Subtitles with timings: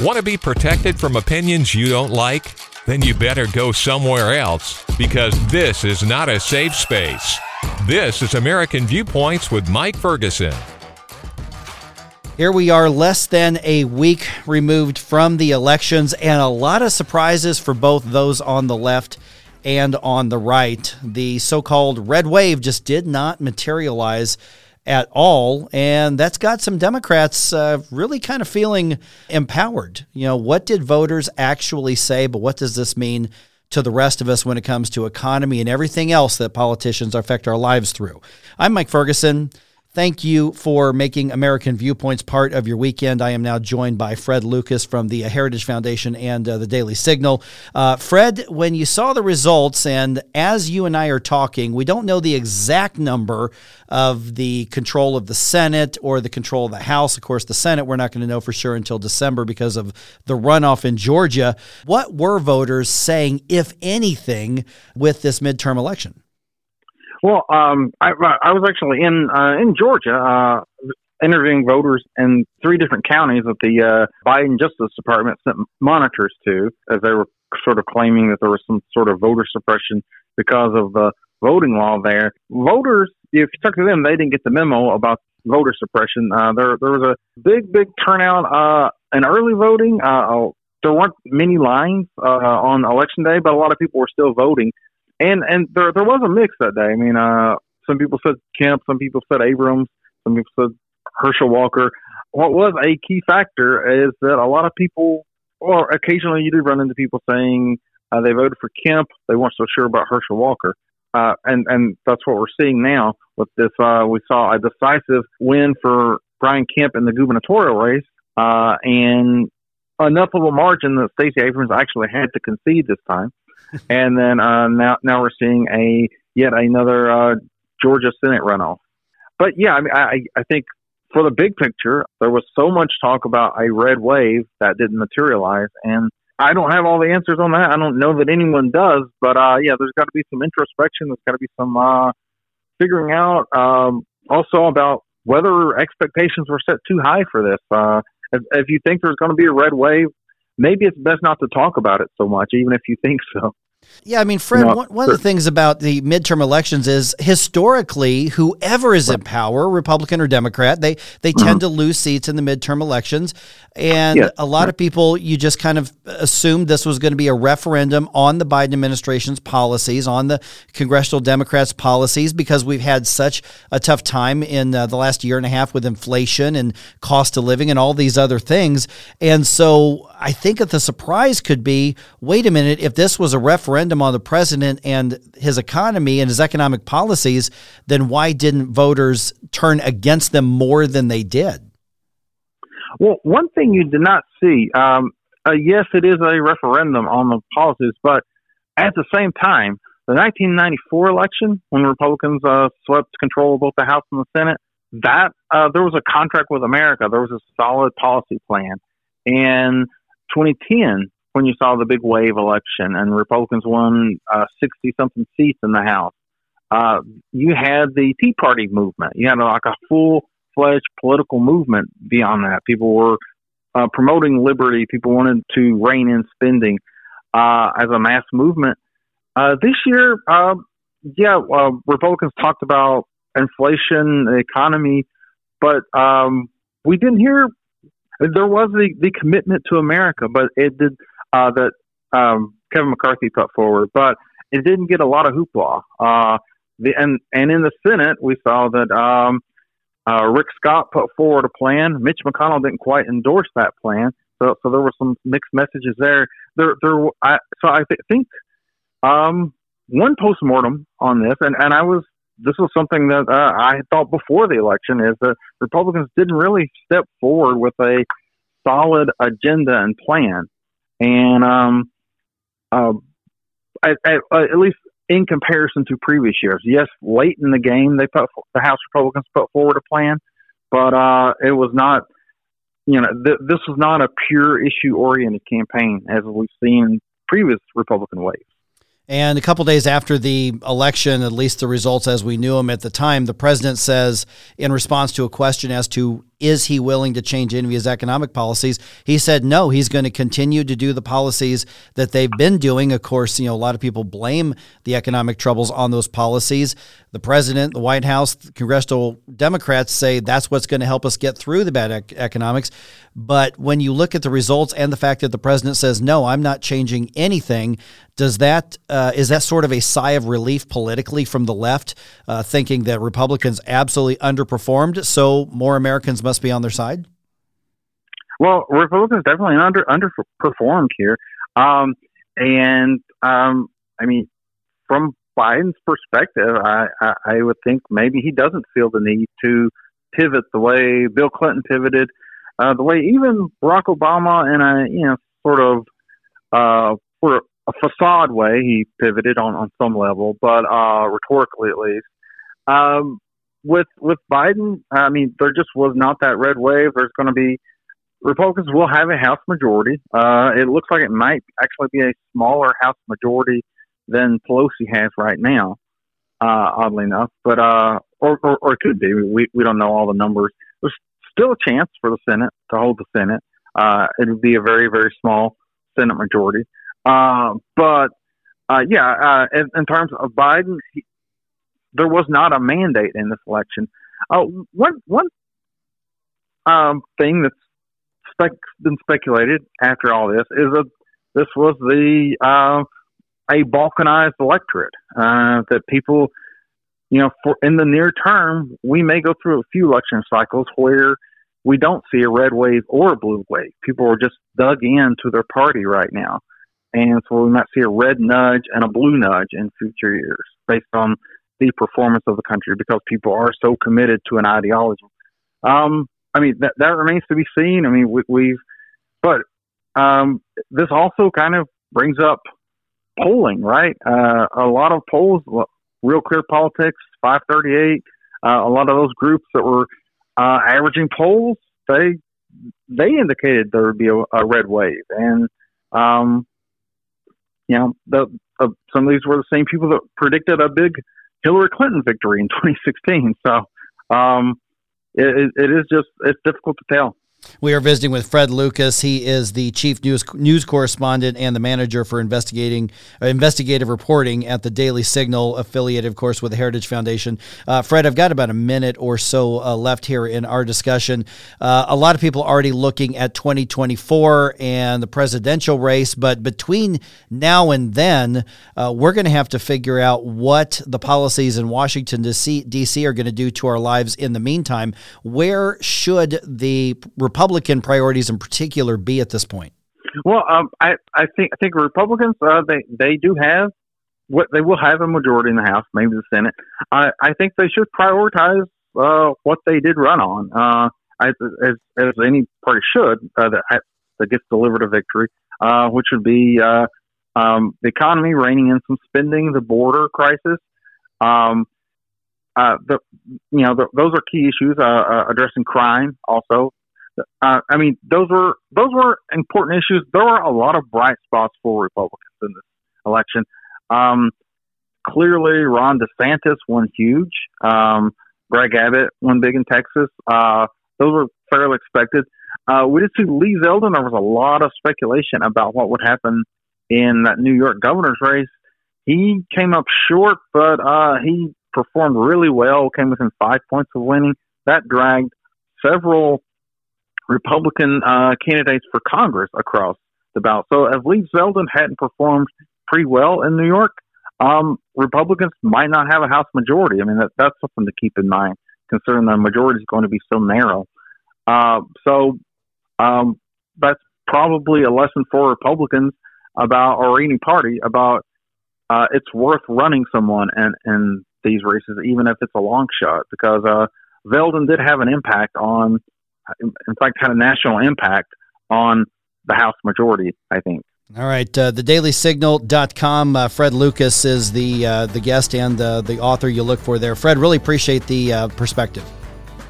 [0.00, 2.54] Want to be protected from opinions you don't like?
[2.86, 7.36] Then you better go somewhere else because this is not a safe space.
[7.84, 10.54] This is American Viewpoints with Mike Ferguson.
[12.36, 16.92] Here we are, less than a week removed from the elections, and a lot of
[16.92, 19.18] surprises for both those on the left
[19.64, 20.94] and on the right.
[21.02, 24.38] The so called red wave just did not materialize
[24.88, 25.68] at all.
[25.72, 28.98] And that's got some Democrats uh, really kind of feeling
[29.28, 30.06] empowered.
[30.12, 33.28] You know, what did voters actually say, but what does this mean
[33.70, 37.14] to the rest of us when it comes to economy and everything else that politicians
[37.14, 38.20] affect our lives through?
[38.58, 39.50] I'm Mike Ferguson.
[39.92, 43.22] Thank you for making American Viewpoints part of your weekend.
[43.22, 46.94] I am now joined by Fred Lucas from the Heritage Foundation and uh, the Daily
[46.94, 47.42] Signal.
[47.74, 51.86] Uh, Fred, when you saw the results, and as you and I are talking, we
[51.86, 53.50] don't know the exact number
[53.88, 57.16] of the control of the Senate or the control of the House.
[57.16, 59.94] Of course, the Senate, we're not going to know for sure until December because of
[60.26, 61.56] the runoff in Georgia.
[61.86, 66.22] What were voters saying, if anything, with this midterm election?
[67.22, 70.60] Well, um, I, I was actually in uh, in Georgia uh,
[71.22, 76.70] interviewing voters in three different counties that the uh, Biden Justice Department sent monitors to,
[76.90, 77.26] as they were
[77.64, 80.02] sort of claiming that there was some sort of voter suppression
[80.36, 82.32] because of the voting law there.
[82.50, 86.30] Voters, if you talk to them, they didn't get the memo about voter suppression.
[86.32, 89.98] Uh, there, there was a big, big turnout uh, in early voting.
[90.02, 94.00] Uh, oh, there weren't many lines uh, on election day, but a lot of people
[94.00, 94.70] were still voting
[95.20, 96.92] and and there there was a mix that day.
[96.92, 97.56] I mean, uh,
[97.88, 99.88] some people said Kemp, some people said Abrams,
[100.24, 100.76] some people said
[101.16, 101.90] Herschel Walker.
[102.32, 105.26] What was a key factor is that a lot of people,
[105.60, 107.78] or occasionally you do run into people saying
[108.12, 110.74] uh, they voted for Kemp, they weren't so sure about Herschel Walker.
[111.14, 113.70] Uh, and and that's what we're seeing now with this.
[113.82, 118.04] Uh, we saw a decisive win for Brian Kemp in the gubernatorial race,
[118.36, 119.48] uh, and
[120.00, 123.32] enough of a margin that Stacey Abrams actually had to concede this time
[123.88, 127.34] and then uh, now now we're seeing a yet another uh,
[127.82, 128.78] Georgia Senate runoff.
[129.38, 130.64] But yeah, I mean, I I think
[131.12, 134.98] for the big picture, there was so much talk about a red wave that didn't
[134.98, 137.70] materialize, and I don't have all the answers on that.
[137.70, 141.08] I don't know that anyone does, but uh, yeah, there's got to be some introspection.
[141.08, 142.12] There's got to be some uh,
[142.80, 147.58] figuring out um, also about whether expectations were set too high for this.
[147.70, 150.06] Uh, if, if you think there's going to be a red wave,
[150.58, 153.54] maybe it's best not to talk about it so much, even if you think so.
[154.04, 157.14] Yeah, I mean, Fred, no, one, one of the things about the midterm elections is
[157.18, 161.46] historically, whoever is in power, Republican or Democrat, they, they mm-hmm.
[161.46, 163.34] tend to lose seats in the midterm elections.
[163.76, 164.68] And yes, a lot right.
[164.70, 168.38] of people, you just kind of assumed this was going to be a referendum on
[168.38, 170.40] the Biden administration's policies, on the
[170.72, 175.36] congressional Democrats' policies, because we've had such a tough time in uh, the last year
[175.36, 178.88] and a half with inflation and cost of living and all these other things.
[179.20, 183.32] And so I think that the surprise could be wait a minute, if this was
[183.32, 187.50] a referendum on the president and his economy and his economic policies,
[187.86, 191.70] then why didn't voters turn against them more than they did?
[192.98, 195.12] Well, one thing you did not see, um,
[195.46, 198.24] uh, yes, it is a referendum on the policies, but
[198.76, 203.84] at the same time, the 1994 election, when Republicans uh, swept control of both the
[203.84, 204.56] House and the Senate,
[204.92, 207.08] that uh, there was a contract with America.
[207.10, 208.76] There was a solid policy plan.
[209.26, 209.86] And
[210.34, 214.18] 2010, when you saw the big wave election and Republicans won
[214.60, 216.12] 60 uh, something seats in the House,
[216.72, 216.98] uh,
[217.30, 219.12] you had the Tea Party movement.
[219.14, 220.22] You had like a full
[220.56, 222.64] fledged political movement beyond that.
[222.64, 223.18] People were
[223.72, 224.84] uh, promoting liberty.
[224.90, 226.78] People wanted to rein in spending
[227.32, 228.76] uh, as a mass movement.
[229.36, 230.56] Uh, this year, uh,
[231.16, 233.04] yeah, uh, Republicans talked about
[233.36, 235.06] inflation, the economy,
[235.60, 236.48] but um,
[236.84, 237.46] we didn't hear.
[238.18, 240.96] There was the, the commitment to America, but it did
[241.32, 241.72] uh, that
[242.12, 244.16] um, Kevin McCarthy put forward, but
[244.50, 245.82] it didn't get a lot of hoopla.
[246.78, 249.40] the, and and in the Senate, we saw that um,
[250.08, 252.02] uh, Rick Scott put forward a plan.
[252.02, 254.10] Mitch McConnell didn't quite endorse that plan,
[254.40, 256.26] so so there were some mixed messages there.
[256.56, 257.08] There, there.
[257.22, 258.26] I, so I th- think
[259.02, 259.52] um,
[259.88, 262.04] one postmortem on this, and and I was
[262.38, 266.70] this was something that uh, I thought before the election is that Republicans didn't really
[266.84, 268.04] step forward with a
[268.66, 270.48] solid agenda and plan,
[271.00, 271.90] and um,
[272.72, 272.92] uh,
[273.84, 274.76] at, at, at least
[275.08, 276.62] in comparison to previous years.
[276.64, 280.18] Yes, late in the game, they put the House Republicans put forward a plan,
[280.70, 282.02] but uh, it was not.
[282.86, 288.22] You know, th- this was not a pure issue-oriented campaign as we've seen previous Republican
[288.22, 288.48] waves.
[289.06, 292.70] And a couple days after the election, at least the results as we knew them
[292.70, 296.78] at the time, the president says, in response to a question as to is he
[296.78, 298.78] willing to change any of his economic policies?
[299.04, 302.92] He said no, he's going to continue to do the policies that they've been doing.
[302.92, 304.54] Of course, you know, a lot of people blame
[304.84, 306.76] the economic troubles on those policies.
[307.10, 311.16] The president, the White House, the congressional Democrats say that's what's going to help us
[311.16, 312.70] get through the bad ec- economics.
[313.16, 316.26] But when you look at the results and the fact that the president says, no,
[316.26, 317.78] I'm not changing anything,
[318.18, 321.94] does that uh, is that sort of a sigh of relief politically from the left,
[322.26, 327.06] uh, thinking that Republicans absolutely underperformed, so more Americans must be on their side?
[328.38, 331.16] Well, Republicans definitely under underperformed here,
[331.56, 331.94] um,
[332.36, 334.28] and um, I mean,
[334.86, 339.70] from Biden's perspective, I, I, I would think maybe he doesn't feel the need to
[340.12, 342.10] pivot the way Bill Clinton pivoted,
[342.58, 345.16] uh, the way even Barack Obama, in a you know
[345.46, 345.86] sort of
[346.52, 346.94] uh,
[347.24, 351.78] sort of a facade way, he pivoted on on some level, but uh, rhetorically at
[351.78, 352.06] least.
[352.66, 353.18] Um,
[353.64, 356.90] with with Biden, I mean, there just was not that red wave.
[356.94, 357.58] There's going to be
[358.22, 360.00] Republicans will have a House majority.
[360.12, 363.62] Uh, it looks like it might actually be a smaller House majority
[364.08, 365.76] than Pelosi has right now,
[366.40, 367.30] uh, oddly enough.
[367.44, 369.14] But uh, or, or, or it could be.
[369.14, 370.52] We we don't know all the numbers.
[370.82, 370.94] There's
[371.30, 373.42] still a chance for the Senate to hold the Senate.
[373.78, 375.56] Uh, it would be a very very small
[375.98, 376.64] Senate majority.
[377.04, 378.08] Uh, but
[378.68, 380.76] uh, yeah, uh, in, in terms of Biden,
[381.98, 383.88] there was not a mandate in this election.
[384.30, 385.26] Uh, one one
[386.66, 387.54] um, thing that's
[388.32, 390.84] spec- been speculated after all this is that
[391.34, 392.84] this was the uh,
[393.50, 396.28] a balkanized electorate uh, that people,
[397.10, 400.66] you know, for in the near term, we may go through a few election cycles
[400.76, 401.16] where
[401.64, 403.72] we don't see a red wave or a blue wave.
[403.82, 406.40] People are just dug into their party right now,
[406.92, 410.44] and so we might see a red nudge and a blue nudge in future years
[410.66, 411.16] based on
[411.60, 415.04] the performance of the country because people are so committed to an ideology.
[415.62, 417.84] Um, I mean, that that remains to be seen.
[417.86, 418.58] I mean, we, we've,
[419.22, 419.40] but
[419.96, 420.40] um,
[420.70, 422.40] this also kind of brings up
[423.20, 423.96] polling, right?
[424.06, 425.42] Uh, a lot of polls,
[426.02, 428.02] Real Clear Politics, 538,
[428.46, 429.86] uh, a lot of those groups that were
[430.36, 431.56] uh, averaging polls,
[431.88, 432.14] they
[432.88, 435.48] they indicated there would be a, a red wave, and
[435.92, 436.46] um,
[437.68, 438.26] you know, the
[438.60, 440.92] uh, some of these were the same people that predicted a big
[441.42, 443.34] Hillary Clinton victory in 2016.
[443.46, 443.64] So
[444.14, 444.60] um,
[445.14, 447.16] it, it is just it's difficult to tell.
[447.60, 449.00] We are visiting with Fred Lucas.
[449.00, 452.90] He is the chief news news correspondent and the manager for investigating
[453.20, 457.38] uh, investigative reporting at the Daily Signal, affiliated, of course, with the Heritage Foundation.
[457.66, 461.24] Uh, Fred, I've got about a minute or so uh, left here in our discussion.
[461.60, 466.42] Uh, a lot of people are already looking at 2024 and the presidential race, but
[466.42, 467.00] between
[467.30, 468.44] now and then,
[468.76, 473.06] uh, we're going to have to figure out what the policies in Washington D.C.
[473.06, 474.94] are going to do to our lives in the meantime.
[475.22, 476.96] Where should the
[477.28, 479.72] Republican priorities in particular be at this point?
[480.24, 483.70] Well, um, I, I think I think Republicans uh, they they do have
[484.28, 486.54] what they will have a majority in the House, maybe the Senate.
[486.90, 488.64] I, I think they should prioritize
[488.98, 490.88] uh, what they did run on, uh,
[491.20, 491.34] as,
[491.98, 493.80] as any party should uh, that
[494.18, 495.28] that gets delivered a victory,
[495.60, 496.86] uh, which would be uh,
[497.36, 500.58] um, the economy, reining in some spending, the border crisis.
[501.20, 501.66] Um,
[502.56, 502.98] uh, the,
[503.50, 504.76] you know, the, those are key issues.
[504.78, 506.72] Uh, uh, addressing crime, also,
[507.42, 510.06] uh, I mean, those were those were important issues.
[510.12, 512.62] There were a lot of bright spots for Republicans in this
[513.06, 513.44] election.
[513.90, 514.30] Um,
[515.06, 517.32] clearly, Ron DeSantis won huge.
[517.62, 518.12] Um,
[518.50, 520.08] Greg Abbott won big in Texas.
[520.26, 520.66] Uh,
[520.98, 522.24] those were fairly expected.
[522.66, 523.94] Uh, we did see Lee Zeldin.
[523.94, 526.44] There was a lot of speculation about what would happen
[526.90, 528.48] in that New York governor's race.
[529.04, 532.90] He came up short, but uh, he performed really well.
[532.90, 534.34] Came within five points of winning.
[534.66, 535.32] That dragged
[535.84, 536.42] several
[537.28, 539.96] Republican uh, candidates for Congress across
[540.34, 540.66] the ballot.
[540.72, 542.48] So if Lee Zeldin hadn't performed
[542.86, 543.92] pretty well in New York,
[544.40, 547.02] um, Republicans might not have a House majority.
[547.02, 548.54] I mean, that, that's something to keep in mind,
[548.88, 550.86] considering the majority is going to be so narrow.
[551.46, 552.38] Uh, so
[552.98, 553.40] um,
[553.78, 556.12] that's probably a lesson for Republicans
[556.58, 558.24] about, or any party, about
[558.90, 563.22] uh, it's worth running someone in, in these races, even if it's a long shot,
[563.30, 563.86] because uh,
[564.26, 565.98] Zeldin did have an impact on
[566.60, 568.28] in fact, had a national impact
[568.70, 569.04] on
[569.46, 570.82] the House majority, I think.
[571.16, 573.34] All right, uh, thedailysignal.com.
[573.34, 576.98] Uh, Fred Lucas is the uh, the guest and uh, the author you look for
[576.98, 577.16] there.
[577.16, 579.04] Fred, really appreciate the uh, perspective.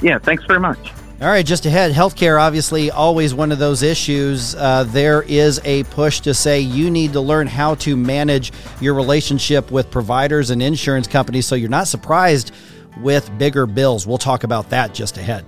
[0.00, 0.92] Yeah, thanks very much.
[1.20, 4.54] All right, just ahead, healthcare obviously always one of those issues.
[4.54, 8.52] Uh, there is a push to say you need to learn how to manage
[8.82, 12.52] your relationship with providers and insurance companies so you're not surprised
[13.00, 14.06] with bigger bills.
[14.06, 15.46] We'll talk about that just ahead.